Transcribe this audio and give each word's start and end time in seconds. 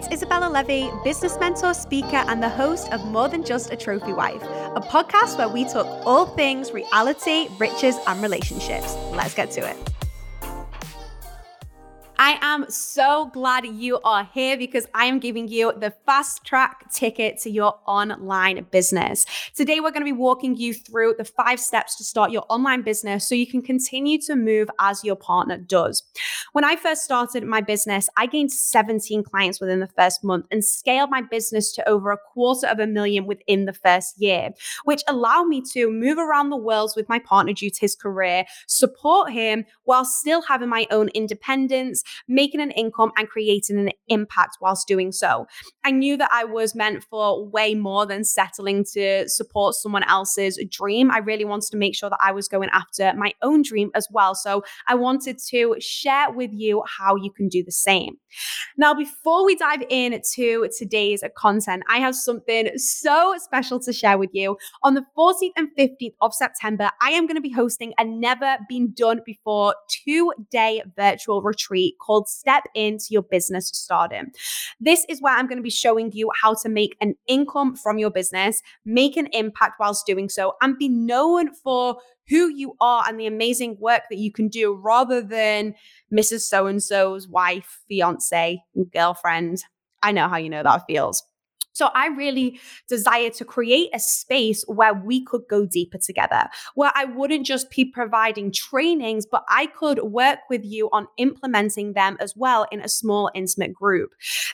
it's 0.00 0.08
Izabella 0.08 0.50
Levey, 0.50 0.90
business 1.04 1.38
mentor, 1.38 1.74
speaker, 1.74 2.24
and 2.28 2.42
the 2.42 2.48
host 2.48 2.90
of 2.90 3.04
More 3.06 3.28
Than 3.28 3.44
Just 3.44 3.70
a 3.70 3.76
Trophy 3.76 4.14
Wife, 4.14 4.42
a 4.42 4.80
podcast 4.80 5.36
where 5.36 5.48
we 5.48 5.64
talk 5.64 5.86
all 6.06 6.26
things 6.26 6.72
reality, 6.72 7.48
riches, 7.58 7.96
and 8.06 8.22
relationships. 8.22 8.96
Let's 9.12 9.34
get 9.34 9.50
to 9.52 9.68
it. 9.68 9.76
I 12.22 12.38
am 12.42 12.66
so 12.68 13.30
glad 13.32 13.64
you 13.64 13.98
are 14.04 14.28
here 14.34 14.58
because 14.58 14.86
I 14.92 15.06
am 15.06 15.20
giving 15.20 15.48
you 15.48 15.72
the 15.72 15.94
fast 16.04 16.44
track 16.44 16.92
ticket 16.92 17.38
to 17.40 17.50
your 17.50 17.80
online 17.86 18.66
business. 18.70 19.24
Today, 19.54 19.80
we're 19.80 19.90
going 19.90 20.02
to 20.02 20.04
be 20.04 20.12
walking 20.12 20.54
you 20.54 20.74
through 20.74 21.14
the 21.16 21.24
five 21.24 21.58
steps 21.58 21.96
to 21.96 22.04
start 22.04 22.30
your 22.30 22.44
online 22.50 22.82
business 22.82 23.26
so 23.26 23.34
you 23.34 23.46
can 23.46 23.62
continue 23.62 24.20
to 24.20 24.36
move 24.36 24.68
as 24.78 25.02
your 25.02 25.16
partner 25.16 25.56
does. 25.56 26.02
When 26.52 26.62
I 26.62 26.76
first 26.76 27.04
started 27.04 27.42
my 27.44 27.62
business, 27.62 28.10
I 28.18 28.26
gained 28.26 28.52
17 28.52 29.22
clients 29.22 29.58
within 29.58 29.80
the 29.80 29.86
first 29.86 30.22
month 30.22 30.44
and 30.50 30.62
scaled 30.62 31.08
my 31.08 31.22
business 31.22 31.72
to 31.72 31.88
over 31.88 32.10
a 32.10 32.18
quarter 32.18 32.66
of 32.66 32.80
a 32.80 32.86
million 32.86 33.24
within 33.24 33.64
the 33.64 33.72
first 33.72 34.20
year, 34.20 34.50
which 34.84 35.02
allowed 35.08 35.44
me 35.44 35.62
to 35.72 35.90
move 35.90 36.18
around 36.18 36.50
the 36.50 36.56
world 36.58 36.92
with 36.96 37.08
my 37.08 37.18
partner 37.18 37.54
due 37.54 37.70
to 37.70 37.80
his 37.80 37.94
career, 37.94 38.44
support 38.66 39.32
him 39.32 39.64
while 39.84 40.04
still 40.04 40.42
having 40.42 40.68
my 40.68 40.86
own 40.90 41.08
independence 41.14 42.04
making 42.28 42.60
an 42.60 42.70
income 42.72 43.12
and 43.16 43.28
creating 43.28 43.78
an 43.78 43.90
impact 44.08 44.58
whilst 44.60 44.86
doing 44.86 45.12
so. 45.12 45.46
I 45.84 45.90
knew 45.90 46.16
that 46.16 46.30
I 46.32 46.44
was 46.44 46.74
meant 46.74 47.04
for 47.04 47.46
way 47.46 47.74
more 47.74 48.06
than 48.06 48.24
settling 48.24 48.84
to 48.92 49.28
support 49.28 49.74
someone 49.74 50.04
else's 50.04 50.58
dream. 50.70 51.10
I 51.10 51.18
really 51.18 51.44
wanted 51.44 51.70
to 51.70 51.76
make 51.76 51.94
sure 51.94 52.10
that 52.10 52.18
I 52.20 52.32
was 52.32 52.48
going 52.48 52.70
after 52.70 53.12
my 53.16 53.32
own 53.42 53.62
dream 53.62 53.90
as 53.94 54.06
well. 54.10 54.34
So 54.34 54.64
I 54.88 54.94
wanted 54.94 55.38
to 55.48 55.76
share 55.80 56.30
with 56.30 56.50
you 56.52 56.82
how 56.86 57.16
you 57.16 57.30
can 57.30 57.48
do 57.48 57.62
the 57.64 57.72
same. 57.72 58.16
Now, 58.76 58.94
before 58.94 59.44
we 59.44 59.56
dive 59.56 59.82
into 59.88 60.68
today's 60.76 61.22
content, 61.36 61.82
I 61.88 61.98
have 61.98 62.14
something 62.14 62.70
so 62.76 63.34
special 63.38 63.80
to 63.80 63.92
share 63.92 64.18
with 64.18 64.30
you. 64.32 64.56
On 64.82 64.94
the 64.94 65.04
14th 65.16 65.50
and 65.56 65.68
15th 65.78 66.14
of 66.20 66.34
September, 66.34 66.90
I 67.00 67.10
am 67.10 67.26
going 67.26 67.36
to 67.36 67.40
be 67.40 67.52
hosting 67.52 67.92
a 67.98 68.04
never 68.04 68.58
been 68.68 68.92
done 68.92 69.20
before 69.24 69.74
two 69.88 70.32
day 70.50 70.82
virtual 70.96 71.42
retreat 71.42 71.94
called 72.00 72.28
Step 72.28 72.64
Into 72.74 73.06
Your 73.10 73.22
Business 73.22 73.68
Stardom. 73.68 74.32
This 74.80 75.06
is 75.08 75.20
where 75.20 75.36
I'm 75.36 75.46
going 75.46 75.58
to 75.58 75.62
be 75.62 75.70
showing 75.70 76.12
you 76.12 76.30
how 76.42 76.54
to 76.62 76.68
make 76.68 76.96
an 77.00 77.14
income 77.26 77.76
from 77.76 77.98
your 77.98 78.10
business, 78.10 78.62
make 78.84 79.16
an 79.16 79.28
impact 79.32 79.74
whilst 79.78 80.06
doing 80.06 80.28
so, 80.28 80.54
and 80.60 80.78
be 80.78 80.88
known 80.88 81.54
for 81.54 81.98
who 82.28 82.48
you 82.48 82.74
are 82.80 83.04
and 83.06 83.18
the 83.18 83.26
amazing 83.26 83.76
work 83.80 84.02
that 84.08 84.18
you 84.18 84.32
can 84.32 84.48
do 84.48 84.74
rather 84.74 85.20
than 85.20 85.74
Mrs. 86.12 86.42
So 86.42 86.66
and 86.66 86.82
so's 86.82 87.28
wife, 87.28 87.80
fiance, 87.88 88.62
girlfriend. 88.92 89.64
I 90.02 90.12
know 90.12 90.28
how 90.28 90.36
you 90.36 90.48
know 90.48 90.62
that 90.62 90.84
feels. 90.86 91.24
So 91.72 91.90
I 91.94 92.08
really 92.08 92.60
desire 92.88 93.30
to 93.30 93.44
create 93.44 93.90
a 93.94 93.98
space 93.98 94.64
where 94.66 94.94
we 94.94 95.24
could 95.24 95.42
go 95.48 95.66
deeper 95.66 95.98
together, 95.98 96.48
where 96.74 96.92
I 96.94 97.04
wouldn't 97.04 97.46
just 97.46 97.70
be 97.70 97.84
providing 97.84 98.52
trainings, 98.52 99.26
but 99.26 99.44
I 99.48 99.66
could 99.66 100.00
work 100.02 100.40
with 100.48 100.64
you 100.64 100.88
on 100.92 101.06
implementing 101.16 101.92
them 101.92 102.16
as 102.20 102.34
well 102.36 102.66
in 102.70 102.80
a 102.80 102.88
small, 102.88 103.30
intimate 103.34 103.72
group. 103.72 104.10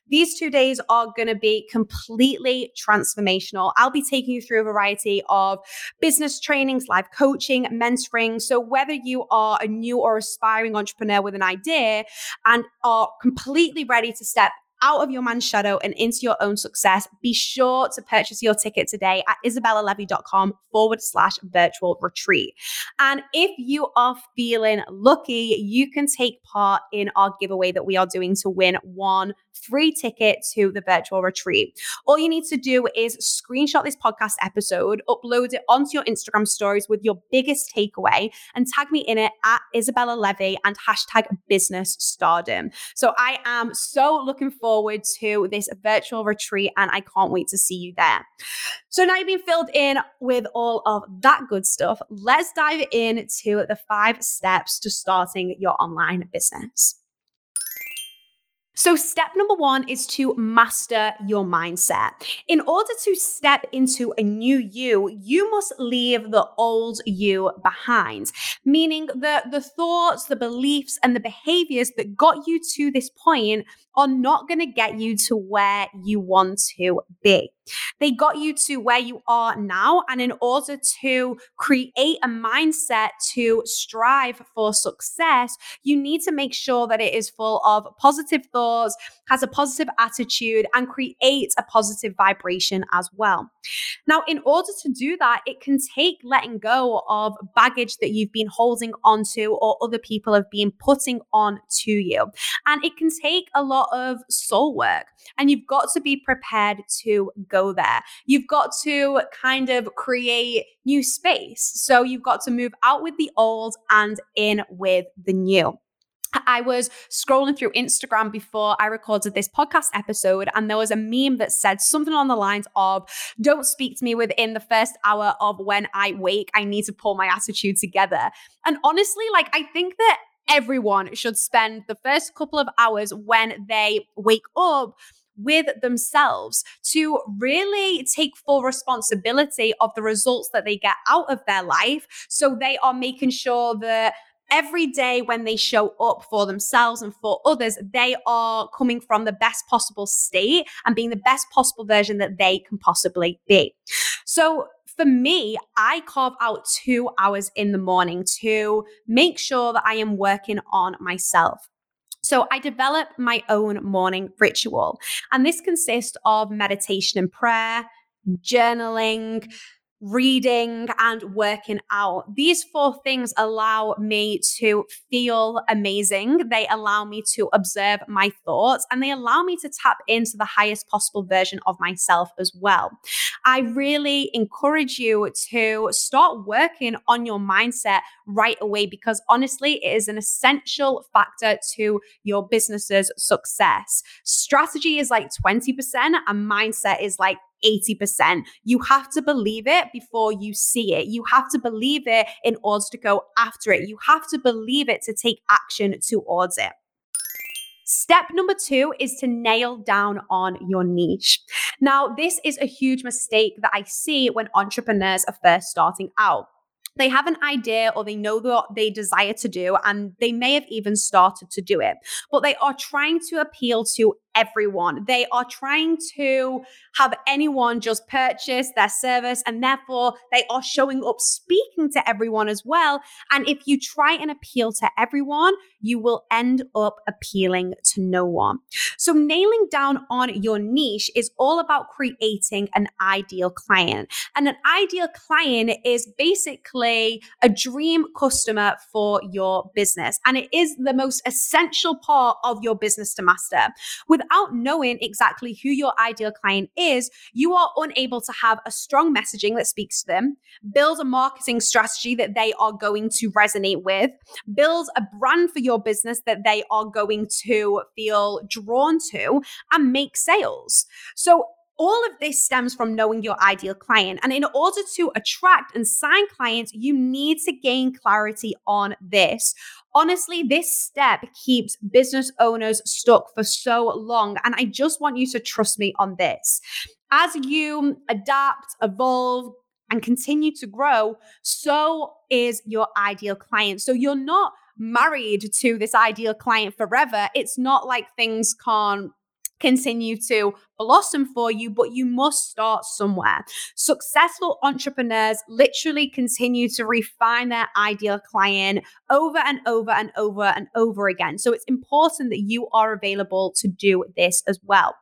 These 0.08 0.38
two 0.38 0.50
days 0.50 0.80
are 0.88 1.12
going 1.16 1.28
to 1.28 1.34
be 1.34 1.68
completely 1.70 2.72
transformational. 2.76 3.72
I'll 3.76 3.90
be 3.90 4.04
taking 4.08 4.34
you 4.34 4.42
through 4.42 4.60
a 4.60 4.64
variety 4.64 5.22
of 5.28 5.58
business 6.00 6.38
trainings, 6.40 6.86
live 6.88 7.10
coaching, 7.16 7.64
mentoring. 7.66 8.40
So 8.40 8.60
whether 8.60 8.92
you 8.92 9.24
are 9.30 9.58
a 9.60 9.66
new 9.66 9.98
or 9.98 10.18
aspiring 10.18 10.76
entrepreneur 10.76 11.22
with 11.22 11.34
an 11.34 11.42
idea 11.42 12.04
and 12.44 12.64
are 12.84 13.10
completely 13.20 13.84
ready 13.84 14.12
to 14.12 14.24
step 14.24 14.52
out 14.82 15.02
of 15.02 15.10
your 15.10 15.22
man's 15.22 15.44
shadow 15.44 15.78
and 15.78 15.94
into 15.94 16.18
your 16.22 16.36
own 16.40 16.56
success, 16.56 17.08
be 17.22 17.32
sure 17.32 17.88
to 17.94 18.02
purchase 18.02 18.42
your 18.42 18.54
ticket 18.54 18.88
today 18.88 19.22
at 19.28 19.36
izabellalevey.com 19.44 20.54
forward 20.70 21.00
slash 21.00 21.38
virtual 21.44 21.98
retreat. 22.00 22.54
And 22.98 23.22
if 23.32 23.50
you 23.58 23.88
are 23.96 24.16
feeling 24.36 24.82
lucky, 24.90 25.56
you 25.58 25.90
can 25.90 26.06
take 26.06 26.42
part 26.42 26.82
in 26.92 27.10
our 27.16 27.34
giveaway 27.40 27.72
that 27.72 27.86
we 27.86 27.96
are 27.96 28.06
doing 28.06 28.34
to 28.36 28.50
win 28.50 28.76
one 28.82 29.32
free 29.54 29.90
ticket 29.90 30.38
to 30.54 30.70
the 30.70 30.82
virtual 30.82 31.22
retreat. 31.22 31.78
All 32.06 32.18
you 32.18 32.28
need 32.28 32.44
to 32.44 32.58
do 32.58 32.86
is 32.94 33.16
screenshot 33.16 33.84
this 33.84 33.96
podcast 33.96 34.34
episode, 34.42 35.02
upload 35.08 35.54
it 35.54 35.62
onto 35.68 35.90
your 35.94 36.04
Instagram 36.04 36.46
stories 36.46 36.88
with 36.88 37.00
your 37.02 37.18
biggest 37.32 37.72
takeaway, 37.74 38.30
and 38.54 38.66
tag 38.66 38.90
me 38.90 39.00
in 39.00 39.16
it 39.16 39.32
at 39.44 39.60
Izabella 39.74 40.16
Levey 40.18 40.58
and 40.64 40.76
hashtag 40.78 41.24
business 41.48 41.96
stardom. 41.98 42.70
So 42.94 43.14
I 43.16 43.38
am 43.46 43.74
so 43.74 44.22
looking 44.24 44.50
forward 44.50 44.65
to 45.20 45.48
this 45.50 45.68
virtual 45.82 46.24
retreat 46.24 46.72
and 46.76 46.90
I 46.92 47.00
can't 47.00 47.30
wait 47.30 47.48
to 47.48 47.58
see 47.58 47.74
you 47.74 47.94
there. 47.96 48.26
So 48.88 49.04
now 49.04 49.16
you've 49.16 49.26
been 49.26 49.38
filled 49.40 49.70
in 49.74 49.98
with 50.20 50.46
all 50.54 50.82
of 50.86 51.02
that 51.20 51.42
good 51.48 51.66
stuff. 51.66 52.00
Let's 52.10 52.52
dive 52.52 52.86
into 52.92 53.64
the 53.68 53.78
five 53.88 54.22
steps 54.22 54.78
to 54.80 54.90
starting 54.90 55.56
your 55.58 55.80
online 55.80 56.28
business. 56.32 57.00
So, 58.78 58.94
step 58.94 59.28
number 59.34 59.54
one 59.54 59.88
is 59.88 60.06
to 60.08 60.34
master 60.36 61.14
your 61.26 61.44
mindset. 61.44 62.10
In 62.46 62.60
order 62.60 62.92
to 63.04 63.14
step 63.14 63.64
into 63.72 64.12
a 64.18 64.22
new 64.22 64.58
you, 64.58 65.08
you 65.22 65.50
must 65.50 65.72
leave 65.78 66.30
the 66.30 66.46
old 66.58 67.00
you 67.06 67.52
behind, 67.62 68.32
meaning 68.66 69.08
that 69.16 69.50
the 69.50 69.62
thoughts, 69.62 70.26
the 70.26 70.36
beliefs, 70.36 70.98
and 71.02 71.16
the 71.16 71.20
behaviors 71.20 71.90
that 71.96 72.14
got 72.16 72.46
you 72.46 72.60
to 72.74 72.90
this 72.90 73.08
point 73.08 73.64
are 73.94 74.08
not 74.08 74.46
going 74.46 74.60
to 74.60 74.66
get 74.66 75.00
you 75.00 75.16
to 75.28 75.36
where 75.36 75.86
you 76.04 76.20
want 76.20 76.60
to 76.76 77.00
be. 77.22 77.50
They 78.00 78.10
got 78.10 78.38
you 78.38 78.54
to 78.66 78.76
where 78.76 78.98
you 78.98 79.22
are 79.26 79.56
now. 79.56 80.04
And 80.08 80.20
in 80.20 80.32
order 80.40 80.78
to 81.00 81.38
create 81.56 82.18
a 82.22 82.28
mindset 82.28 83.10
to 83.32 83.62
strive 83.64 84.42
for 84.54 84.72
success, 84.72 85.56
you 85.82 85.96
need 85.96 86.20
to 86.22 86.32
make 86.32 86.54
sure 86.54 86.86
that 86.86 87.00
it 87.00 87.14
is 87.14 87.30
full 87.30 87.60
of 87.64 87.86
positive 87.98 88.46
thoughts, 88.52 88.96
has 89.28 89.42
a 89.42 89.46
positive 89.46 89.88
attitude, 89.98 90.66
and 90.74 90.88
creates 90.88 91.54
a 91.58 91.62
positive 91.62 92.14
vibration 92.16 92.84
as 92.92 93.08
well. 93.16 93.50
Now, 94.06 94.22
in 94.28 94.40
order 94.44 94.70
to 94.82 94.88
do 94.92 95.16
that, 95.18 95.42
it 95.46 95.60
can 95.60 95.78
take 95.94 96.18
letting 96.22 96.58
go 96.58 97.02
of 97.08 97.34
baggage 97.54 97.96
that 97.98 98.10
you've 98.10 98.32
been 98.32 98.46
holding 98.46 98.92
onto 99.04 99.54
or 99.60 99.76
other 99.82 99.98
people 99.98 100.34
have 100.34 100.50
been 100.50 100.70
putting 100.70 101.20
on 101.32 101.60
to 101.80 101.90
you. 101.90 102.26
And 102.66 102.84
it 102.84 102.96
can 102.96 103.08
take 103.22 103.48
a 103.54 103.62
lot 103.62 103.88
of 103.92 104.18
soul 104.28 104.74
work. 104.74 105.06
And 105.38 105.50
you've 105.50 105.66
got 105.66 105.88
to 105.94 106.00
be 106.00 106.16
prepared 106.16 106.78
to 107.02 107.30
go 107.48 107.55
there. 107.72 108.02
You've 108.26 108.46
got 108.46 108.70
to 108.82 109.22
kind 109.40 109.68
of 109.70 109.94
create 109.94 110.64
new 110.84 111.02
space. 111.02 111.72
So 111.74 112.02
you've 112.02 112.22
got 112.22 112.42
to 112.44 112.50
move 112.50 112.72
out 112.82 113.02
with 113.02 113.16
the 113.16 113.30
old 113.36 113.76
and 113.90 114.20
in 114.36 114.62
with 114.70 115.06
the 115.22 115.32
new. 115.32 115.78
I 116.46 116.60
was 116.60 116.90
scrolling 117.10 117.56
through 117.56 117.72
Instagram 117.72 118.30
before 118.30 118.76
I 118.80 118.86
recorded 118.86 119.34
this 119.34 119.48
podcast 119.48 119.86
episode, 119.94 120.48
and 120.54 120.68
there 120.68 120.76
was 120.76 120.90
a 120.90 120.96
meme 120.96 121.38
that 121.38 121.52
said 121.52 121.80
something 121.80 122.12
on 122.12 122.28
the 122.28 122.36
lines 122.36 122.66
of, 122.76 123.08
Don't 123.40 123.64
speak 123.64 123.98
to 123.98 124.04
me 124.04 124.14
within 124.14 124.54
the 124.54 124.60
first 124.60 124.94
hour 125.04 125.34
of 125.40 125.58
when 125.58 125.88
I 125.94 126.12
wake. 126.12 126.50
I 126.54 126.64
need 126.64 126.84
to 126.86 126.92
pull 126.92 127.14
my 127.14 127.26
attitude 127.26 127.76
together. 127.78 128.30
And 128.64 128.76
honestly, 128.84 129.24
like, 129.32 129.48
I 129.52 129.62
think 129.72 129.96
that 129.96 130.18
everyone 130.48 131.14
should 131.14 131.36
spend 131.36 131.84
the 131.88 131.96
first 131.96 132.34
couple 132.34 132.58
of 132.58 132.68
hours 132.78 133.12
when 133.12 133.66
they 133.68 134.06
wake 134.16 134.44
up 134.56 134.96
with 135.36 135.66
themselves 135.80 136.64
to 136.92 137.20
really 137.38 138.04
take 138.04 138.36
full 138.36 138.62
responsibility 138.62 139.72
of 139.80 139.90
the 139.94 140.02
results 140.02 140.50
that 140.52 140.64
they 140.64 140.76
get 140.76 140.96
out 141.08 141.30
of 141.30 141.40
their 141.46 141.62
life. 141.62 142.06
So 142.28 142.56
they 142.58 142.78
are 142.82 142.94
making 142.94 143.30
sure 143.30 143.76
that 143.80 144.14
every 144.50 144.86
day 144.86 145.22
when 145.22 145.44
they 145.44 145.56
show 145.56 145.94
up 146.00 146.24
for 146.30 146.46
themselves 146.46 147.02
and 147.02 147.14
for 147.16 147.40
others, 147.44 147.78
they 147.92 148.16
are 148.26 148.68
coming 148.76 149.00
from 149.00 149.24
the 149.24 149.32
best 149.32 149.66
possible 149.66 150.06
state 150.06 150.66
and 150.84 150.94
being 150.94 151.10
the 151.10 151.16
best 151.16 151.48
possible 151.50 151.84
version 151.84 152.18
that 152.18 152.38
they 152.38 152.60
can 152.60 152.78
possibly 152.78 153.40
be. 153.48 153.74
So, 154.24 154.68
for 154.96 155.04
me, 155.04 155.58
I 155.76 156.00
carve 156.06 156.32
out 156.40 156.64
two 156.64 157.10
hours 157.18 157.50
in 157.54 157.72
the 157.72 157.78
morning 157.78 158.24
to 158.40 158.86
make 159.06 159.38
sure 159.38 159.74
that 159.74 159.82
I 159.84 159.94
am 159.96 160.16
working 160.16 160.58
on 160.72 160.96
myself. 161.00 161.68
So 162.26 162.48
I 162.50 162.58
develop 162.58 163.06
my 163.18 163.44
own 163.48 163.84
morning 163.84 164.30
ritual, 164.40 164.98
and 165.30 165.46
this 165.46 165.60
consists 165.60 166.16
of 166.24 166.50
meditation 166.50 167.20
and 167.20 167.30
prayer, 167.30 167.86
journaling, 168.40 169.48
reading, 170.00 170.88
and 170.98 171.34
working 171.34 171.80
out. 171.90 172.34
These 172.34 172.64
four 172.64 173.00
things 173.02 173.32
allow 173.36 173.94
me 173.98 174.40
to 174.56 174.84
feel 175.10 175.62
amazing. 175.68 176.48
They 176.50 176.66
allow 176.68 177.04
me 177.04 177.22
to 177.34 177.48
observe 177.52 178.00
my 178.06 178.30
thoughts 178.44 178.86
and 178.90 179.02
they 179.02 179.10
allow 179.10 179.42
me 179.42 179.56
to 179.56 179.70
tap 179.70 179.98
into 180.06 180.36
the 180.36 180.44
highest 180.44 180.88
possible 180.88 181.22
version 181.22 181.60
of 181.66 181.76
myself 181.80 182.30
as 182.38 182.52
well. 182.54 182.90
I 183.44 183.60
really 183.60 184.30
encourage 184.34 184.98
you 184.98 185.30
to 185.50 185.88
start 185.92 186.46
working 186.46 186.96
on 187.08 187.24
your 187.24 187.38
mindset 187.38 188.00
right 188.26 188.58
away 188.60 188.86
because 188.86 189.22
honestly, 189.28 189.84
it 189.84 189.96
is 189.96 190.08
an 190.08 190.18
essential 190.18 191.06
factor 191.12 191.58
to 191.76 192.00
your 192.22 192.46
business's 192.46 193.10
success. 193.16 194.02
Strategy 194.24 194.98
is 194.98 195.10
like 195.10 195.30
20% 195.46 195.74
and 195.94 196.50
mindset 196.50 197.02
is 197.02 197.18
like 197.18 197.38
80%. 197.64 198.42
You 198.64 198.78
have 198.80 199.10
to 199.10 199.22
believe 199.22 199.66
it 199.66 199.88
before 199.92 200.32
you 200.32 200.54
see 200.54 200.94
it. 200.94 201.06
You 201.06 201.24
have 201.30 201.50
to 201.50 201.58
believe 201.58 202.02
it 202.06 202.26
in 202.44 202.56
order 202.62 202.84
to 202.90 202.98
go 202.98 203.24
after 203.38 203.72
it. 203.72 203.88
You 203.88 203.98
have 204.06 204.28
to 204.28 204.38
believe 204.38 204.88
it 204.88 205.02
to 205.02 205.14
take 205.14 205.40
action 205.50 205.96
towards 206.06 206.58
it. 206.58 206.72
Step 207.84 208.26
number 208.32 208.54
two 208.54 208.92
is 208.98 209.14
to 209.20 209.28
nail 209.28 209.76
down 209.76 210.20
on 210.28 210.58
your 210.68 210.82
niche. 210.82 211.40
Now, 211.80 212.08
this 212.08 212.40
is 212.44 212.58
a 212.58 212.66
huge 212.66 213.04
mistake 213.04 213.54
that 213.62 213.70
I 213.72 213.84
see 213.84 214.28
when 214.28 214.48
entrepreneurs 214.54 215.24
are 215.26 215.36
first 215.42 215.68
starting 215.68 216.10
out 216.18 216.48
they 216.96 217.08
have 217.08 217.26
an 217.26 217.36
idea 217.42 217.92
or 217.94 218.04
they 218.04 218.16
know 218.16 218.38
what 218.38 218.74
they 218.74 218.90
desire 218.90 219.34
to 219.34 219.48
do 219.48 219.76
and 219.84 220.12
they 220.20 220.32
may 220.32 220.54
have 220.54 220.64
even 220.68 220.96
started 220.96 221.50
to 221.50 221.62
do 221.62 221.80
it 221.80 221.96
but 222.30 222.42
they 222.42 222.54
are 222.56 222.74
trying 222.74 223.20
to 223.28 223.40
appeal 223.40 223.84
to 223.84 224.14
everyone. 224.36 225.04
They 225.06 225.26
are 225.32 225.44
trying 225.44 225.98
to 226.16 226.62
have 226.96 227.14
anyone 227.26 227.80
just 227.80 228.06
purchase 228.08 228.70
their 228.76 228.88
service, 228.88 229.42
and 229.46 229.62
therefore 229.62 230.14
they 230.30 230.44
are 230.50 230.62
showing 230.62 231.02
up 231.04 231.16
speaking 231.20 231.90
to 231.92 232.08
everyone 232.08 232.48
as 232.48 232.62
well. 232.64 233.00
And 233.32 233.48
if 233.48 233.66
you 233.66 233.80
try 233.80 234.12
and 234.12 234.30
appeal 234.30 234.72
to 234.74 234.90
everyone, 234.98 235.54
you 235.80 235.98
will 235.98 236.24
end 236.30 236.64
up 236.74 236.96
appealing 237.08 237.74
to 237.84 238.00
no 238.00 238.24
one. 238.24 238.58
So, 238.98 239.12
nailing 239.12 239.66
down 239.70 240.06
on 240.10 240.42
your 240.42 240.58
niche 240.58 241.10
is 241.14 241.30
all 241.38 241.58
about 241.60 241.88
creating 241.90 242.68
an 242.74 242.88
ideal 243.00 243.50
client. 243.50 244.12
And 244.34 244.48
an 244.48 244.56
ideal 244.66 245.08
client 245.08 245.72
is 245.84 246.06
basically 246.18 247.22
a 247.42 247.48
dream 247.48 248.06
customer 248.16 248.76
for 248.92 249.20
your 249.30 249.70
business. 249.74 250.18
And 250.26 250.36
it 250.36 250.48
is 250.52 250.76
the 250.76 250.94
most 250.94 251.22
essential 251.26 251.96
part 251.96 252.36
of 252.44 252.58
your 252.62 252.76
business 252.76 253.14
to 253.14 253.22
master. 253.22 253.68
With 254.08 254.20
without 254.26 254.54
knowing 254.54 254.98
exactly 255.00 255.58
who 255.62 255.68
your 255.68 255.92
ideal 256.00 256.32
client 256.32 256.70
is, 256.76 257.10
you 257.32 257.54
are 257.54 257.70
unable 257.76 258.20
to 258.20 258.32
have 258.40 258.60
a 258.66 258.70
strong 258.70 259.14
messaging 259.14 259.56
that 259.56 259.66
speaks 259.66 260.02
to 260.02 260.06
them, 260.06 260.36
build 260.72 261.00
a 261.00 261.04
marketing 261.04 261.60
strategy 261.60 262.14
that 262.14 262.34
they 262.34 262.52
are 262.58 262.72
going 262.72 263.08
to 263.10 263.30
resonate 263.32 263.82
with, 263.82 264.10
build 264.54 264.88
a 264.96 265.02
brand 265.18 265.50
for 265.50 265.60
your 265.60 265.80
business 265.80 266.22
that 266.26 266.44
they 266.44 266.62
are 266.70 266.84
going 266.84 267.26
to 267.42 267.82
feel 267.94 268.40
drawn 268.48 268.98
to, 269.10 269.42
and 269.72 269.92
make 269.92 270.16
sales. 270.16 270.86
So, 271.14 271.46
all 271.78 272.04
of 272.06 272.12
this 272.20 272.44
stems 272.44 272.74
from 272.74 272.94
knowing 272.94 273.22
your 273.22 273.40
ideal 273.42 273.74
client. 273.74 274.20
And 274.22 274.32
in 274.32 274.44
order 274.54 274.80
to 274.94 275.12
attract 275.14 275.74
and 275.74 275.86
sign 275.86 276.26
clients, 276.28 276.72
you 276.74 276.96
need 276.96 277.38
to 277.44 277.52
gain 277.52 277.94
clarity 277.94 278.54
on 278.66 278.96
this. 279.00 279.54
Honestly, 279.94 280.42
this 280.42 280.74
step 280.74 281.24
keeps 281.44 281.76
business 281.76 282.32
owners 282.38 282.80
stuck 282.84 283.32
for 283.34 283.44
so 283.44 283.88
long. 283.96 284.36
And 284.44 284.54
I 284.56 284.64
just 284.64 285.00
want 285.00 285.18
you 285.18 285.26
to 285.28 285.40
trust 285.40 285.78
me 285.78 285.92
on 285.98 286.16
this. 286.18 286.60
As 287.10 287.34
you 287.36 287.98
adapt, 288.08 288.74
evolve, 288.82 289.52
and 289.90 290.02
continue 290.02 290.52
to 290.56 290.66
grow, 290.66 291.16
so 291.42 292.14
is 292.28 292.60
your 292.66 292.88
ideal 292.96 293.36
client. 293.36 293.80
So 293.80 293.92
you're 293.92 294.16
not 294.16 294.52
married 294.76 295.52
to 295.60 295.78
this 295.78 295.94
ideal 295.94 296.34
client 296.34 296.76
forever. 296.76 297.28
It's 297.34 297.56
not 297.56 297.86
like 297.86 298.06
things 298.16 298.54
can't 298.64 299.12
continue 299.60 300.16
to 300.28 300.52
blossom 300.78 301.26
for 301.26 301.50
you, 301.50 301.70
but 301.70 301.92
you 301.92 302.04
must 302.04 302.50
start 302.50 302.84
somewhere. 302.84 303.44
Successful 303.74 304.58
entrepreneurs 304.62 305.38
literally 305.48 306.08
continue 306.08 306.68
to 306.68 306.84
refine 306.84 307.48
their 307.48 307.68
ideal 307.76 308.18
client 308.18 308.84
over 309.10 309.38
and 309.38 309.60
over 309.66 309.90
and 309.90 310.10
over 310.16 310.44
and 310.44 310.66
over 310.74 311.08
again. 311.08 311.38
So 311.38 311.52
it's 311.52 311.64
important 311.64 312.30
that 312.30 312.40
you 312.40 312.68
are 312.72 312.92
available 312.92 313.54
to 313.56 313.68
do 313.68 314.04
this 314.16 314.42
as 314.46 314.60
well. 314.64 314.94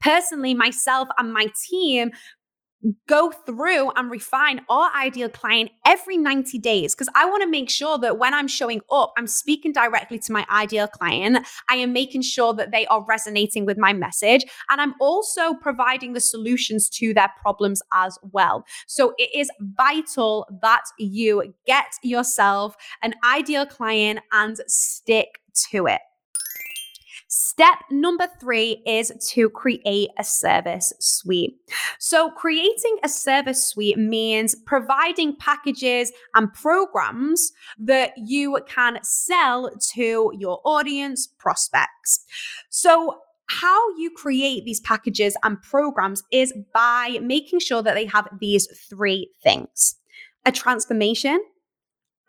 Personally, 0.00 0.54
myself 0.54 1.08
and 1.18 1.32
my 1.32 1.48
team 1.68 2.10
go 3.08 3.30
through 3.30 3.90
and 3.92 4.10
refine 4.10 4.60
our 4.68 4.90
ideal 4.94 5.28
client 5.28 5.70
every 5.84 6.16
90 6.16 6.58
days 6.58 6.94
because 6.94 7.08
I 7.14 7.26
want 7.26 7.42
to 7.42 7.48
make 7.48 7.70
sure 7.70 7.98
that 7.98 8.18
when 8.18 8.34
I'm 8.34 8.48
showing 8.48 8.80
up, 8.90 9.12
I'm 9.16 9.26
speaking 9.26 9.72
directly 9.72 10.18
to 10.20 10.32
my 10.32 10.46
ideal 10.50 10.86
client. 10.86 11.46
I 11.68 11.76
am 11.76 11.92
making 11.92 12.22
sure 12.22 12.54
that 12.54 12.70
they 12.70 12.86
are 12.86 13.04
resonating 13.04 13.64
with 13.66 13.78
my 13.78 13.92
message. 13.92 14.44
And 14.70 14.80
I'm 14.80 14.94
also 15.00 15.54
providing 15.54 16.12
the 16.12 16.20
solutions 16.20 16.88
to 16.90 17.14
their 17.14 17.30
problems 17.40 17.82
as 17.92 18.18
well. 18.32 18.64
So 18.86 19.14
it 19.18 19.30
is 19.34 19.50
vital 19.60 20.46
that 20.62 20.84
you 20.98 21.54
get 21.66 21.86
yourself 22.02 22.76
an 23.02 23.14
ideal 23.24 23.66
client 23.66 24.20
and 24.32 24.58
stick 24.66 25.40
to 25.70 25.86
it. 25.86 26.00
Step 27.38 27.80
number 27.90 28.26
three 28.40 28.82
is 28.86 29.12
to 29.32 29.50
create 29.50 30.08
a 30.18 30.24
service 30.24 30.90
suite. 31.00 31.54
So, 31.98 32.30
creating 32.30 32.96
a 33.04 33.10
service 33.10 33.62
suite 33.62 33.98
means 33.98 34.54
providing 34.54 35.36
packages 35.36 36.12
and 36.34 36.50
programs 36.54 37.52
that 37.78 38.12
you 38.16 38.58
can 38.66 39.00
sell 39.02 39.70
to 39.92 40.32
your 40.38 40.62
audience 40.64 41.26
prospects. 41.26 42.24
So, 42.70 43.18
how 43.50 43.96
you 43.98 44.10
create 44.16 44.64
these 44.64 44.80
packages 44.80 45.36
and 45.42 45.60
programs 45.60 46.22
is 46.32 46.54
by 46.72 47.18
making 47.20 47.58
sure 47.58 47.82
that 47.82 47.92
they 47.92 48.06
have 48.06 48.28
these 48.40 48.66
three 48.88 49.30
things 49.42 49.96
a 50.46 50.52
transformation, 50.52 51.38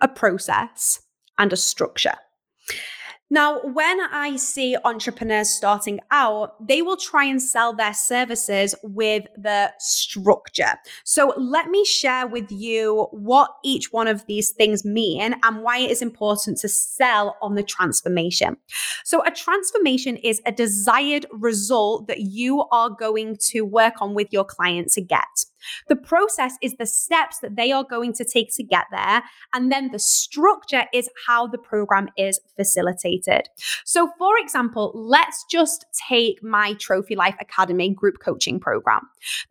a 0.02 0.10
process, 0.10 1.00
and 1.38 1.54
a 1.54 1.58
structure. 1.58 2.16
Now, 3.30 3.60
when 3.60 4.00
I 4.00 4.38
see 4.38 4.78
entrepreneurs 4.86 5.50
starting 5.50 6.00
out, 6.12 6.66
they 6.66 6.82
will 6.82 6.96
try 6.96 7.26
and 7.26 7.42
sell 7.42 7.74
their 7.74 7.94
services 7.94 8.74
with 8.84 9.26
the 9.38 9.74
structure. 9.80 10.80
So, 11.04 11.34
let 11.38 11.70
me 11.70 11.84
share 11.84 12.26
with 12.26 12.50
you 12.50 13.08
what 13.12 13.52
each 13.66 13.92
one 13.92 14.08
of 14.08 14.26
these 14.28 14.52
things 14.52 14.86
mean 14.86 15.36
and 15.44 15.62
why 15.62 15.80
it 15.80 15.92
is 15.92 16.02
important 16.02 16.58
to 16.60 16.70
sell 16.70 17.36
on 17.42 17.56
the 17.56 17.64
transformation. 17.64 18.56
So, 19.04 19.26
a 19.26 19.32
transformation 19.32 20.16
is 20.18 20.42
a 20.46 20.54
desired 20.54 21.26
result 21.34 22.08
that 22.08 22.22
you 22.22 22.64
are 22.72 22.90
going 22.90 23.38
to 23.50 23.62
work 23.62 23.96
on 24.00 24.14
with 24.14 24.32
your 24.32 24.46
client 24.46 24.92
to 24.94 25.02
get. 25.02 25.46
The 25.88 25.96
process 25.96 26.54
is 26.62 26.76
the 26.76 26.86
steps 26.86 27.40
that 27.40 27.56
they 27.56 27.72
are 27.72 27.84
going 27.84 28.14
to 28.14 28.26
take 28.26 28.54
to 28.56 28.64
get 28.64 28.86
there. 28.92 29.24
And 29.54 29.72
then 29.72 29.92
the 29.92 30.00
structure 30.00 30.86
is 30.94 31.10
how 31.26 31.48
the 31.48 31.58
program 31.58 32.10
is 32.18 32.40
facilitated. 32.56 33.50
So, 33.86 34.10
for 34.18 34.38
example, 34.40 34.92
let's 34.96 35.46
just 35.50 35.86
take 36.10 36.44
my 36.44 36.74
Trophy 36.74 37.16
Life 37.16 37.36
Academy 37.40 37.94
group 37.94 38.18
coaching 38.24 38.60
program. 38.60 39.02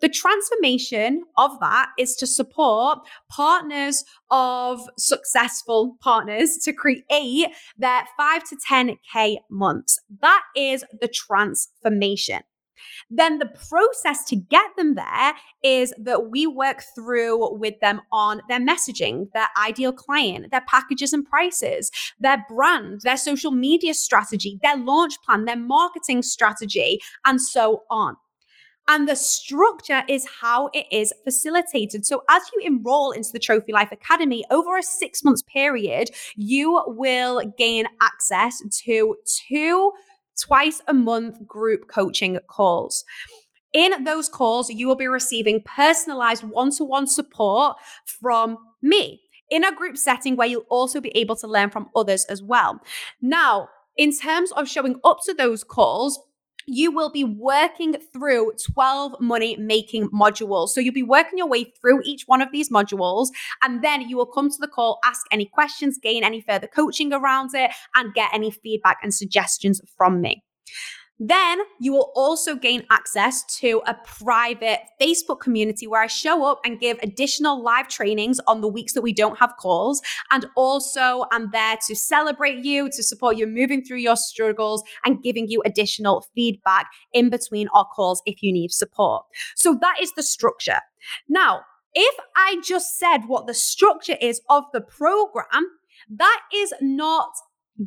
The 0.00 0.08
transformation 0.08 1.24
of 1.36 1.58
that 1.60 1.90
is 1.98 2.14
to 2.16 2.26
support 2.26 2.98
partners 3.28 4.04
of 4.30 4.80
successful 4.98 5.96
partners 6.00 6.58
to 6.64 6.72
create 6.72 7.48
their 7.78 8.02
5 8.16 8.44
to 8.44 8.56
10K 8.56 9.38
months. 9.50 10.00
That 10.20 10.42
is 10.56 10.84
the 11.00 11.08
transformation 11.08 12.40
then 13.10 13.38
the 13.38 13.46
process 13.68 14.24
to 14.26 14.36
get 14.36 14.70
them 14.76 14.94
there 14.94 15.34
is 15.62 15.92
that 15.98 16.30
we 16.30 16.46
work 16.46 16.82
through 16.94 17.56
with 17.58 17.78
them 17.80 18.00
on 18.12 18.42
their 18.48 18.60
messaging, 18.60 19.30
their 19.32 19.48
ideal 19.62 19.92
client, 19.92 20.50
their 20.50 20.64
packages 20.68 21.12
and 21.12 21.24
prices, 21.24 21.90
their 22.18 22.44
brand, 22.48 23.00
their 23.02 23.16
social 23.16 23.50
media 23.50 23.94
strategy, 23.94 24.58
their 24.62 24.76
launch 24.76 25.20
plan, 25.22 25.44
their 25.44 25.56
marketing 25.56 26.22
strategy, 26.22 27.00
and 27.24 27.40
so 27.40 27.82
on. 27.90 28.16
And 28.88 29.08
the 29.08 29.16
structure 29.16 30.04
is 30.08 30.26
how 30.40 30.70
it 30.72 30.86
is 30.92 31.12
facilitated. 31.24 32.06
So, 32.06 32.22
as 32.30 32.42
you 32.54 32.62
enroll 32.64 33.10
into 33.10 33.32
the 33.32 33.40
Trophy 33.40 33.72
Life 33.72 33.90
Academy 33.90 34.44
over 34.50 34.78
a 34.78 34.82
six 34.82 35.24
months 35.24 35.42
period, 35.42 36.10
you 36.36 36.82
will 36.86 37.42
gain 37.58 37.86
access 38.00 38.62
to 38.84 39.16
two 39.48 39.92
twice 40.40 40.80
a 40.86 40.94
month 40.94 41.46
group 41.46 41.88
coaching 41.88 42.38
calls. 42.48 43.04
In 43.72 44.04
those 44.04 44.28
calls, 44.28 44.70
you 44.70 44.86
will 44.86 44.96
be 44.96 45.06
receiving 45.06 45.62
personalized 45.62 46.44
one 46.44 46.70
to 46.76 46.84
one 46.84 47.06
support 47.06 47.76
from 48.20 48.56
me 48.80 49.20
in 49.50 49.64
a 49.64 49.74
group 49.74 49.96
setting 49.96 50.36
where 50.36 50.46
you'll 50.48 50.66
also 50.70 51.00
be 51.00 51.16
able 51.16 51.36
to 51.36 51.46
learn 51.46 51.70
from 51.70 51.88
others 51.94 52.24
as 52.26 52.42
well. 52.42 52.80
Now, 53.20 53.68
in 53.96 54.16
terms 54.16 54.52
of 54.52 54.68
showing 54.68 55.00
up 55.04 55.18
to 55.24 55.34
those 55.34 55.64
calls, 55.64 56.18
you 56.66 56.90
will 56.90 57.10
be 57.10 57.24
working 57.24 57.94
through 58.12 58.52
12 58.72 59.20
money 59.20 59.56
making 59.56 60.08
modules. 60.10 60.70
So 60.70 60.80
you'll 60.80 60.94
be 60.94 61.02
working 61.02 61.38
your 61.38 61.48
way 61.48 61.64
through 61.64 62.02
each 62.04 62.24
one 62.26 62.42
of 62.42 62.50
these 62.52 62.70
modules, 62.70 63.28
and 63.62 63.82
then 63.82 64.02
you 64.02 64.16
will 64.16 64.26
come 64.26 64.50
to 64.50 64.58
the 64.58 64.68
call, 64.68 64.98
ask 65.04 65.22
any 65.30 65.46
questions, 65.46 65.98
gain 65.98 66.24
any 66.24 66.40
further 66.40 66.66
coaching 66.66 67.12
around 67.12 67.50
it, 67.54 67.70
and 67.94 68.14
get 68.14 68.30
any 68.32 68.50
feedback 68.50 68.98
and 69.02 69.14
suggestions 69.14 69.80
from 69.96 70.20
me. 70.20 70.42
Then 71.18 71.60
you 71.80 71.92
will 71.92 72.12
also 72.14 72.54
gain 72.56 72.84
access 72.90 73.42
to 73.60 73.80
a 73.86 73.94
private 74.04 74.80
Facebook 75.00 75.40
community 75.40 75.86
where 75.86 76.02
I 76.02 76.08
show 76.08 76.44
up 76.44 76.60
and 76.64 76.78
give 76.78 76.98
additional 77.02 77.62
live 77.62 77.88
trainings 77.88 78.38
on 78.46 78.60
the 78.60 78.68
weeks 78.68 78.92
that 78.92 79.00
we 79.00 79.14
don't 79.14 79.38
have 79.38 79.56
calls. 79.58 80.02
And 80.30 80.46
also, 80.56 81.24
I'm 81.32 81.50
there 81.52 81.78
to 81.86 81.96
celebrate 81.96 82.64
you, 82.64 82.90
to 82.90 83.02
support 83.02 83.38
you 83.38 83.46
moving 83.46 83.82
through 83.82 83.98
your 83.98 84.16
struggles, 84.16 84.82
and 85.04 85.22
giving 85.22 85.48
you 85.48 85.62
additional 85.64 86.26
feedback 86.34 86.86
in 87.12 87.30
between 87.30 87.68
our 87.72 87.86
calls 87.86 88.22
if 88.26 88.42
you 88.42 88.52
need 88.52 88.70
support. 88.70 89.24
So 89.54 89.76
that 89.80 89.96
is 90.00 90.12
the 90.12 90.22
structure. 90.22 90.80
Now, 91.28 91.62
if 91.94 92.14
I 92.36 92.60
just 92.62 92.98
said 92.98 93.22
what 93.26 93.46
the 93.46 93.54
structure 93.54 94.16
is 94.20 94.42
of 94.50 94.64
the 94.74 94.82
program, 94.82 95.66
that 96.10 96.40
is 96.54 96.74
not 96.82 97.30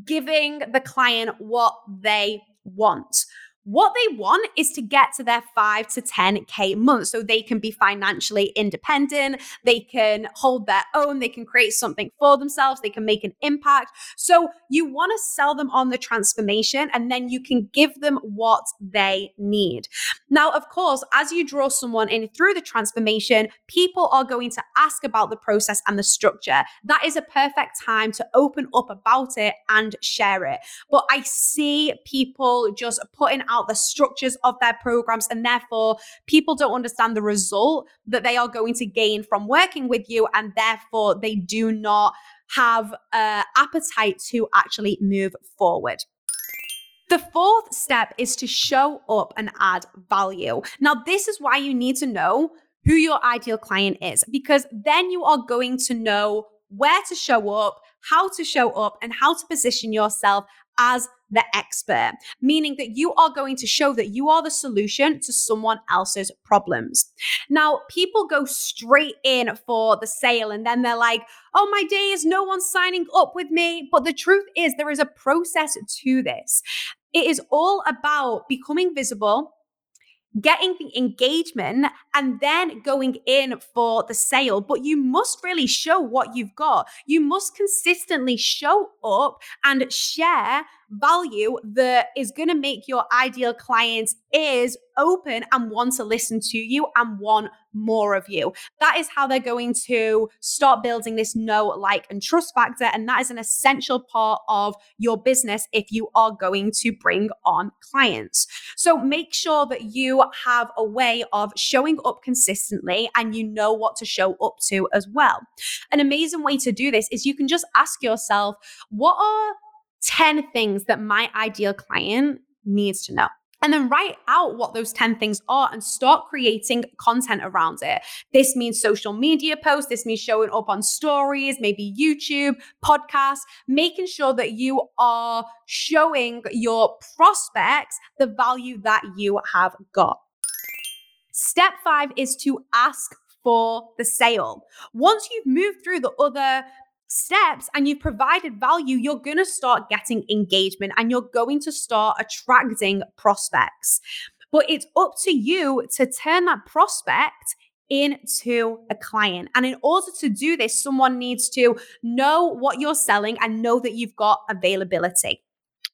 giving 0.04 0.60
the 0.72 0.82
client 0.82 1.32
what 1.40 1.76
they 2.02 2.42
want. 2.64 3.26
What 3.70 3.94
they 3.94 4.16
want 4.16 4.50
is 4.58 4.72
to 4.72 4.82
get 4.82 5.10
to 5.18 5.24
their 5.24 5.44
five 5.54 5.90
to 5.90 6.02
10K 6.02 6.76
month 6.76 7.10
so 7.10 7.22
they 7.22 7.44
can 7.44 7.60
be 7.60 7.70
financially 7.70 8.46
independent. 8.56 9.44
They 9.64 9.82
can 9.82 10.28
hold 10.34 10.66
their 10.66 10.82
own. 10.96 11.20
They 11.20 11.30
can 11.30 11.46
create 11.46 11.74
something 11.74 12.10
for 12.18 12.36
themselves. 12.36 12.82
They 12.82 12.90
can 12.90 13.06
make 13.06 13.24
an 13.24 13.34
impact. 13.42 13.92
So 14.18 14.50
you 14.72 14.92
want 14.92 15.12
to 15.12 15.24
sell 15.24 15.54
them 15.54 15.70
on 15.70 15.90
the 15.90 16.00
transformation 16.00 16.90
and 16.96 17.12
then 17.12 17.30
you 17.30 17.44
can 17.44 17.70
give 17.72 17.94
them 18.02 18.18
what 18.24 18.64
they 18.82 19.34
need. 19.38 19.88
Now, 20.32 20.50
of 20.50 20.68
course, 20.70 21.04
as 21.14 21.32
you 21.32 21.46
draw 21.46 21.70
someone 21.70 22.10
in 22.10 22.28
through 22.30 22.56
the 22.56 22.62
transformation, 22.62 23.50
people 23.68 24.10
are 24.12 24.24
going 24.24 24.50
to 24.50 24.64
ask 24.78 25.04
about 25.04 25.30
the 25.30 25.38
process 25.38 25.84
and 25.86 26.00
the 26.00 26.04
structure. 26.04 26.64
That 26.84 27.04
is 27.06 27.16
a 27.16 27.22
perfect 27.22 27.80
time 27.86 28.14
to 28.14 28.26
open 28.34 28.68
up 28.74 28.90
about 28.90 29.38
it 29.38 29.54
and 29.70 29.96
share 30.02 30.46
it. 30.46 30.60
But 30.90 31.06
I 31.12 31.22
see 31.22 31.94
people 32.04 32.72
just 32.76 33.00
putting 33.14 33.44
out 33.48 33.59
the 33.68 33.76
structures 33.76 34.38
of 34.44 34.56
their 34.62 34.78
programs, 34.82 35.28
and 35.30 35.46
therefore 35.46 35.98
people 36.28 36.56
don't 36.56 36.74
understand 36.74 37.16
the 37.16 37.22
result 37.22 37.88
that 38.08 38.24
they 38.24 38.38
are 38.38 38.48
going 38.48 38.74
to 38.76 38.86
gain 38.86 39.24
from 39.24 39.48
working 39.48 39.88
with 39.88 40.10
you, 40.10 40.28
and 40.34 40.54
therefore 40.56 41.20
they 41.20 41.36
do 41.36 41.72
not 41.72 42.14
have 42.56 42.94
uh, 43.14 43.44
appetite 43.58 44.20
to 44.30 44.48
actually 44.56 44.98
move 45.02 45.36
forward. 45.58 46.04
The 47.10 47.20
fourth 47.20 47.74
step 47.74 48.14
is 48.18 48.36
to 48.36 48.48
show 48.48 49.02
up 49.10 49.34
and 49.36 49.52
add 49.60 49.86
value. 50.10 50.62
Now, 50.80 50.96
this 51.06 51.28
is 51.28 51.38
why 51.40 51.58
you 51.58 51.74
need 51.74 51.96
to 51.98 52.06
know 52.06 52.52
who 52.86 52.94
your 52.94 53.24
ideal 53.26 53.58
client 53.58 53.98
is, 54.02 54.24
because 54.32 54.68
then 54.72 55.10
you 55.10 55.24
are 55.24 55.40
going 55.48 55.78
to 55.80 55.94
know 55.94 56.48
where 56.70 57.02
to 57.10 57.16
show 57.16 57.50
up, 57.50 57.82
how 58.02 58.30
to 58.30 58.44
show 58.44 58.72
up, 58.72 58.98
and 59.02 59.14
how 59.14 59.34
to 59.34 59.46
position 59.48 59.94
yourself 59.94 60.46
as 60.80 61.08
the 61.32 61.44
expert, 61.54 62.14
meaning 62.42 62.76
that 62.78 62.98
you 62.98 63.14
are 63.14 63.30
going 63.30 63.56
to 63.56 63.68
show 63.68 63.94
that 63.94 64.08
you 64.08 64.30
are 64.30 64.42
the 64.42 64.50
solution 64.50 65.20
to 65.20 65.32
someone 65.32 65.80
else's 65.92 66.32
problems. 66.44 67.12
Now, 67.50 67.82
people 67.90 68.26
go 68.26 68.46
straight 68.46 69.16
in 69.24 69.56
for 69.68 69.98
the 69.98 70.08
sale 70.08 70.50
and 70.50 70.66
then 70.66 70.82
they're 70.82 70.98
like, 70.98 71.22
oh 71.54 71.70
my 71.72 71.84
days, 71.84 72.26
no 72.26 72.44
one's 72.44 72.70
signing 72.70 73.06
up 73.16 73.34
with 73.36 73.52
me. 73.52 73.90
But 73.92 74.06
the 74.06 74.14
truth 74.14 74.46
is, 74.56 74.74
there 74.78 74.90
is 74.90 75.00
a 75.00 75.06
process 75.06 75.78
to 76.02 76.24
this. 76.24 76.64
It 77.14 77.28
is 77.28 77.42
all 77.52 77.84
about 77.86 78.48
becoming 78.48 78.96
visible, 78.96 79.54
getting 80.42 80.76
the 80.80 80.96
engagement 80.98 81.88
and 82.14 82.40
then 82.40 82.82
going 82.82 83.18
in 83.26 83.60
for 83.74 84.04
the 84.08 84.14
sale. 84.14 84.62
But 84.62 84.84
you 84.86 84.98
must 84.98 85.44
really 85.44 85.68
show 85.68 86.00
what 86.00 86.36
you've 86.36 86.56
got. 86.56 86.88
You 87.06 87.22
must 87.22 87.56
consistently 87.56 88.38
show 88.38 88.90
up 89.04 89.42
and 89.64 89.92
share 89.92 90.66
value 90.92 91.58
that 91.64 92.08
is 92.18 92.32
going 92.32 92.50
to 92.50 92.56
make 92.56 92.88
your 92.88 93.06
ideal 93.14 93.54
clients 93.54 94.16
ears 94.34 94.78
open 94.98 95.46
and 95.52 95.72
want 95.72 95.94
to 95.94 96.04
listen 96.04 96.40
to 96.42 96.58
you 96.58 96.88
and 96.96 97.20
want 97.20 97.50
more 97.74 98.16
of 98.16 98.26
you. 98.28 98.52
That 98.80 98.98
is 98.98 99.08
how 99.16 99.28
they're 99.28 99.40
going 99.40 99.74
to 99.86 100.30
start 100.42 100.84
building 100.84 101.16
this 101.16 101.36
know, 101.36 101.68
like, 101.68 102.06
and 102.10 102.22
trust 102.22 102.54
factor. 102.54 102.86
And 102.86 103.08
that 103.08 103.22
is 103.22 103.32
an 103.32 103.38
essential 103.38 104.02
part 104.02 104.42
of 104.50 104.76
your 104.98 105.22
business 105.22 105.68
if 105.72 105.92
you 105.92 106.10
are 106.16 106.32
going 106.32 106.72
to 106.80 106.92
bring 106.92 107.30
on 107.46 107.72
clients. 107.92 108.48
So 108.76 108.98
make 108.98 109.34
sure 109.34 109.66
that 109.68 109.96
you 109.96 110.24
have 110.46 110.72
a 110.78 110.84
way 110.84 111.24
of 111.32 111.54
showing 111.56 112.00
up 112.04 112.22
consistently 112.24 113.10
and 113.16 113.36
you 113.36 113.44
know 113.44 113.72
what 113.72 113.96
to 113.98 114.06
show 114.06 114.34
up 114.42 114.58
to 114.68 114.90
as 114.94 115.08
well. 115.08 115.40
An 115.92 116.00
amazing 116.00 116.44
way 116.44 116.58
to 116.58 116.72
do 116.72 116.92
this 116.92 117.08
is 117.12 117.26
you 117.26 117.36
can 117.36 117.48
just 117.48 117.66
ask 117.76 118.02
yourself, 118.04 118.56
what 118.90 119.16
are 119.20 119.56
10 120.04 120.52
things 120.52 120.86
that 120.86 121.02
my 121.02 121.30
ideal 121.36 121.74
client 121.74 122.42
needs 122.66 123.06
to 123.06 123.14
know. 123.14 123.28
And 123.62 123.74
then 123.74 123.90
write 123.90 124.16
out 124.30 124.58
what 124.58 124.74
those 124.74 124.94
10 124.94 125.20
things 125.20 125.42
are 125.50 125.70
and 125.72 125.84
start 125.84 126.28
creating 126.30 126.86
content 126.98 127.42
around 127.44 127.80
it. 127.82 128.02
This 128.32 128.56
means 128.56 128.80
social 128.80 129.12
media 129.12 129.58
posts. 129.62 129.90
This 129.90 130.06
means 130.06 130.22
showing 130.22 130.50
up 130.52 130.70
on 130.70 130.82
stories, 130.82 131.58
maybe 131.60 131.94
YouTube, 132.00 132.56
podcasts, 132.84 133.42
making 133.68 134.08
sure 134.08 134.34
that 134.34 134.54
you 134.54 134.88
are 134.98 135.46
showing 135.66 136.42
your 136.52 136.96
prospects 137.18 138.00
the 138.18 138.28
value 138.28 138.80
that 138.84 139.04
you 139.18 139.42
have 139.52 139.76
got. 139.92 140.20
Step 141.34 141.74
five 141.84 142.12
is 142.16 142.38
to 142.38 142.64
ask 142.74 143.14
for 143.44 143.90
the 143.98 144.06
sale. 144.06 144.64
Once 144.94 145.28
you've 145.32 145.46
moved 145.46 145.84
through 145.84 146.00
the 146.00 146.12
other 146.20 146.66
steps 147.10 147.70
and 147.74 147.88
you've 147.88 148.00
provided 148.00 148.60
value, 148.60 148.96
you're 148.96 149.20
going 149.20 149.38
to 149.38 149.46
start 149.46 149.90
getting 149.90 150.24
engagement 150.30 150.94
and 150.98 151.12
you're 151.12 151.30
going 151.34 151.60
to 151.62 151.72
start 151.72 152.18
attracting 152.20 153.04
prospects. 153.18 154.00
But 154.52 154.70
it's 154.70 154.88
up 154.96 155.14
to 155.24 155.32
you 155.32 155.86
to 155.96 156.10
turn 156.10 156.46
that 156.46 156.66
prospect 156.66 157.56
into 157.90 158.80
a 158.90 158.96
client. 158.96 159.50
And 159.56 159.66
in 159.66 159.76
order 159.84 160.08
to 160.20 160.30
do 160.30 160.56
this, 160.56 160.82
someone 160.82 161.18
needs 161.18 161.50
to 161.50 161.76
know 162.04 162.46
what 162.46 162.80
you're 162.80 162.96
selling 162.96 163.38
and 163.42 163.62
know 163.62 163.80
that 163.80 163.94
you've 163.94 164.16
got 164.16 164.42
availability 164.50 165.44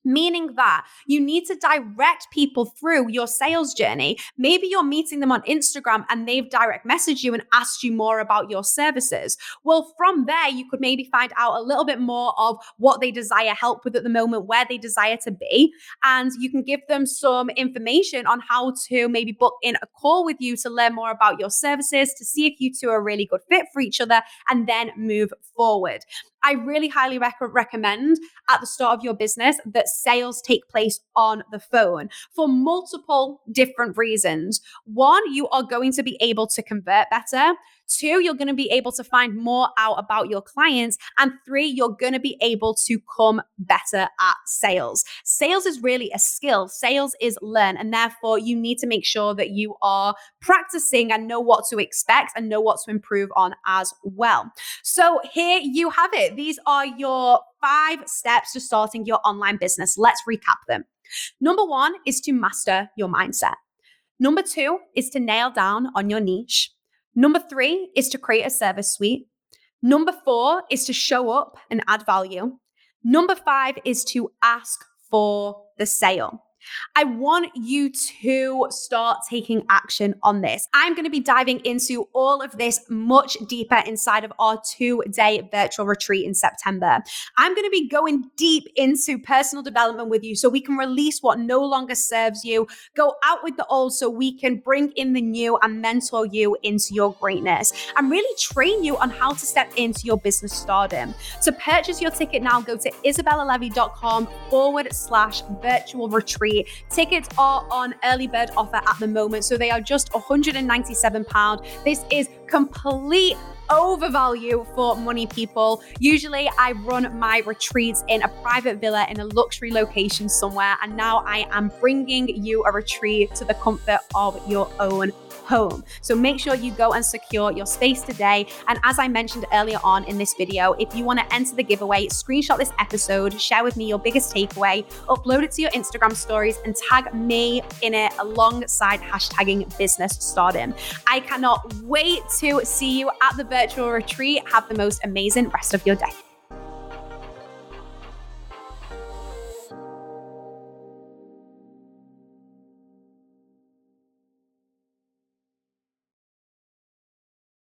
meaning 0.06 0.56
that 0.56 0.86
you 1.08 1.20
need 1.20 1.46
to 1.46 1.56
direct 1.56 2.28
people 2.32 2.66
through 2.66 3.10
your 3.12 3.28
sales 3.28 3.74
journey. 3.74 4.18
Maybe 4.38 4.68
you're 4.68 4.84
meeting 4.84 5.20
them 5.20 5.32
on 5.32 5.42
Instagram 5.44 6.06
and 6.10 6.28
they've 6.28 6.50
direct 6.50 6.88
messaged 6.88 7.24
you 7.24 7.34
and 7.34 7.44
asked 7.54 7.84
you 7.84 7.92
more 7.92 8.20
about 8.20 8.50
your 8.50 8.64
services. 8.64 9.38
Well, 9.64 9.94
from 9.98 10.26
there, 10.26 10.50
you 10.50 10.70
could 10.70 10.80
maybe 10.80 11.10
find 11.12 11.32
out 11.38 11.60
a 11.60 11.64
little 11.64 11.86
bit 11.86 12.00
more 12.00 12.34
of 12.38 12.58
what 12.78 13.02
they 13.02 13.12
desire 13.12 13.54
help 13.54 13.84
with 13.84 13.96
at 13.96 14.04
the 14.04 14.10
moment, 14.10 14.46
where 14.46 14.66
they 14.68 14.78
desire 14.78 15.18
to 15.24 15.32
be, 15.32 15.74
and 16.04 16.32
you 16.40 16.50
can 16.50 16.64
give 16.64 16.82
them 16.88 17.06
some 17.06 17.50
information 17.52 18.28
on 18.28 18.40
how 18.48 18.74
to 18.88 19.08
maybe 19.10 19.32
book 19.32 19.56
in 19.62 19.76
a 19.82 19.88
call 20.00 20.26
with 20.26 20.38
you 20.40 20.56
to 20.58 20.70
learn 20.70 20.94
more 20.94 21.12
about 21.12 21.40
your 21.40 21.50
services, 21.50 22.14
to 22.14 22.26
see 22.26 22.46
if 22.46 22.60
you 22.60 22.72
two 22.74 22.90
are 22.90 23.02
really 23.02 23.26
good 23.26 23.42
fit 23.50 23.66
for 23.74 23.82
each 23.82 24.00
other, 24.00 24.22
and 24.50 24.68
then 24.68 24.92
move 24.96 25.32
forward. 25.56 26.02
I 26.46 26.54
really 26.54 26.90
highly 26.90 27.18
rec- 27.18 27.38
recommend 27.42 28.20
at 28.50 28.62
the 28.62 28.68
start 28.68 29.00
of 29.00 29.04
your 29.04 29.16
business 29.16 29.58
that 29.66 29.88
sales 29.88 30.44
take 30.44 30.70
place 30.70 31.00
on 31.16 31.44
the 31.52 31.60
phone 31.60 32.10
for 32.36 32.48
multiple 32.48 33.42
different 33.52 33.98
reasons. 33.98 34.62
One, 34.86 35.34
you 35.34 35.50
are 35.50 35.64
going 35.64 35.92
to 35.94 36.04
be 36.04 36.18
able 36.22 36.46
to 36.48 36.62
convert 36.62 37.08
better. 37.10 37.56
Two, 37.88 38.22
you're 38.22 38.34
going 38.34 38.48
to 38.48 38.54
be 38.54 38.70
able 38.72 38.92
to 38.94 39.04
find 39.04 39.36
more 39.36 39.70
out 39.77 39.96
about 39.96 40.30
your 40.30 40.42
clients. 40.42 40.98
And 41.18 41.34
three, 41.46 41.65
you're 41.65 41.96
going 42.00 42.13
to 42.13 42.20
be 42.20 42.38
able 42.42 42.75
to 42.86 43.00
come 43.15 43.42
better 43.58 44.08
at 44.20 44.36
sales. 44.46 45.04
Sales 45.24 45.65
is 45.65 45.82
really 45.82 46.12
a 46.13 46.20
skill, 46.20 46.68
sales 46.68 47.15
is 47.22 47.38
learn. 47.42 47.77
And 47.77 47.94
therefore, 47.94 48.39
you 48.39 48.56
need 48.56 48.77
to 48.80 48.88
make 48.88 49.06
sure 49.06 49.34
that 49.36 49.51
you 49.51 49.75
are 49.82 50.15
practicing 50.42 51.12
and 51.12 51.27
know 51.27 51.39
what 51.39 51.65
to 51.70 51.77
expect 51.77 52.34
and 52.36 52.50
know 52.50 52.62
what 52.62 52.80
to 52.86 52.92
improve 52.92 53.30
on 53.36 53.56
as 53.65 53.94
well. 54.04 54.51
So, 54.84 55.20
here 55.32 55.60
you 55.62 55.89
have 55.89 56.12
it. 56.13 56.36
These 56.36 56.60
are 56.65 56.86
your 56.86 57.39
five 57.62 58.00
steps 58.08 58.54
to 58.54 58.60
starting 58.60 59.06
your 59.06 59.20
online 59.25 59.58
business. 59.58 59.98
Let's 59.98 60.22
recap 60.30 60.58
them. 60.68 60.86
Number 61.39 61.63
one 61.63 61.94
is 62.06 62.22
to 62.22 62.34
master 62.34 62.89
your 62.96 63.08
mindset. 63.08 63.56
Number 64.20 64.42
two 64.42 64.80
is 64.96 65.10
to 65.12 65.20
nail 65.20 65.51
down 65.51 65.89
on 65.96 66.10
your 66.10 66.20
niche. 66.20 66.72
Number 67.16 67.40
three 67.40 67.92
is 67.96 68.10
to 68.10 68.18
create 68.18 68.46
a 68.46 68.50
service 68.50 68.94
suite. 68.94 69.28
Number 69.82 70.12
four 70.12 70.64
is 70.70 70.86
to 70.86 70.94
show 70.94 71.30
up 71.30 71.58
and 71.70 71.84
add 71.88 72.06
value. 72.06 72.58
Number 73.04 73.36
five 73.36 73.76
is 73.86 74.04
to 74.06 74.32
ask 74.42 74.84
for 75.10 75.64
the 75.78 75.86
sale. 75.86 76.45
I 76.96 77.04
want 77.04 77.52
you 77.56 77.92
to 78.22 78.68
start 78.70 79.20
taking 79.30 79.66
action 79.70 80.16
on 80.24 80.42
this. 80.42 80.68
I'm 80.74 80.94
going 80.94 81.06
to 81.06 81.12
be 81.12 81.20
diving 81.20 81.60
into 81.60 82.08
all 82.14 82.42
of 82.42 82.58
this 82.58 82.80
much 82.90 83.38
deeper 83.48 83.82
inside 83.86 84.24
of 84.24 84.34
our 84.40 84.62
two 84.66 85.04
day 85.10 85.48
virtual 85.52 85.86
retreat 85.86 86.26
in 86.26 86.34
September. 86.34 87.00
I'm 87.38 87.54
going 87.54 87.66
to 87.66 87.72
be 87.72 87.88
going 87.88 88.30
deep 88.38 88.68
into 88.76 89.20
personal 89.20 89.64
development 89.64 90.10
with 90.10 90.24
you 90.24 90.36
so 90.36 90.50
we 90.50 90.62
can 90.62 90.78
release 90.78 91.20
what 91.22 91.40
no 91.40 91.64
longer 91.64 91.96
serves 91.96 92.44
you, 92.44 92.68
go 92.96 93.16
out 93.24 93.44
with 93.44 93.58
the 93.58 93.66
old 93.68 93.94
so 93.94 94.10
we 94.10 94.38
can 94.38 94.58
bring 94.58 94.92
in 94.92 95.14
the 95.14 95.22
new 95.22 95.58
and 95.62 95.82
mentor 95.82 96.26
you 96.26 96.58
into 96.64 96.94
your 96.94 97.14
greatness 97.14 97.72
and 97.98 98.12
really 98.12 98.36
train 98.40 98.84
you 98.84 98.98
on 98.98 99.10
how 99.10 99.32
to 99.32 99.46
step 99.46 99.72
into 99.76 100.06
your 100.06 100.18
business 100.18 100.54
stardom. 100.54 101.14
To 101.44 101.52
purchase 101.52 102.02
your 102.02 102.12
ticket 102.12 102.42
now, 102.42 102.62
go 102.62 102.78
to 102.78 102.92
izabellalevey.com 103.06 104.28
forward 104.50 104.94
slash 104.94 105.42
virtual 105.62 106.10
retreat. 106.10 106.55
Tickets 106.90 107.28
are 107.38 107.66
on 107.70 107.96
early 108.04 108.28
bird 108.28 108.52
offer 108.56 108.78
at 108.78 109.00
the 109.00 109.08
moment, 109.08 109.44
so 109.44 109.58
they 109.58 109.72
are 109.72 109.82
just 109.82 110.12
£197. 110.12 111.84
This 111.84 112.06
is 112.12 112.30
complete 112.48 113.36
overvalue 113.70 114.66
for 114.76 114.96
money 114.96 115.26
people. 115.26 115.82
Usually 116.00 116.50
I 116.60 116.74
run 116.74 117.18
my 117.18 117.42
retreats 117.46 118.04
in 118.08 118.22
a 118.22 118.28
private 118.44 118.80
villa 118.80 119.08
in 119.10 119.20
a 119.20 119.26
luxury 119.26 119.72
location 119.72 120.30
somewhere, 120.30 120.76
and 120.84 120.96
now 120.96 121.24
I 121.26 121.48
am 121.52 121.72
bringing 121.80 122.28
you 122.44 122.64
a 122.66 122.72
retreat 122.72 123.34
to 123.36 123.46
the 123.46 123.56
comfort 123.56 124.00
of 124.14 124.40
your 124.50 124.70
own 124.80 125.12
home. 125.46 125.84
So 126.02 126.16
make 126.16 126.40
sure 126.40 126.56
you 126.56 126.72
go 126.72 126.94
and 126.94 127.06
secure 127.06 127.52
your 127.52 127.66
space 127.66 128.02
today. 128.02 128.48
And 128.68 128.80
as 128.84 129.00
I 129.00 129.08
mentioned 129.08 129.46
earlier 129.54 129.80
on 129.84 130.04
in 130.06 130.18
this 130.18 130.34
video, 130.34 130.74
if 130.74 130.96
you 130.96 131.04
want 131.04 131.20
to 131.20 131.34
enter 131.34 131.56
the 131.56 131.64
giveaway, 131.64 132.08
screenshot 132.08 132.58
this 132.58 132.72
episode, 132.80 133.40
share 133.40 133.64
with 133.64 133.78
me 133.78 133.88
your 133.88 134.00
biggest 134.00 134.34
takeaway, 134.34 134.86
upload 135.08 135.44
it 135.44 135.52
to 135.52 135.62
your 135.62 135.72
Instagram 135.72 136.16
stories, 136.16 136.58
and 136.66 136.75
tag 136.75 137.14
me 137.14 137.62
in 137.82 137.94
it 137.94 138.12
alongside 138.20 139.00
hashtagging 139.02 139.78
business 139.78 140.18
stardom. 140.20 140.74
I 141.08 141.20
cannot 141.20 141.74
wait 141.84 142.22
to 142.40 142.66
see 142.66 143.00
you 143.00 143.10
at 143.22 143.38
the 143.38 143.44
virtual 143.44 143.92
retreat. 143.92 144.44
Have 144.52 144.68
the 144.68 144.75
most 144.75 145.04
amazing 145.04 145.50
rest 145.50 145.74
of 145.74 145.86
your 145.86 145.96
day. 145.96 146.25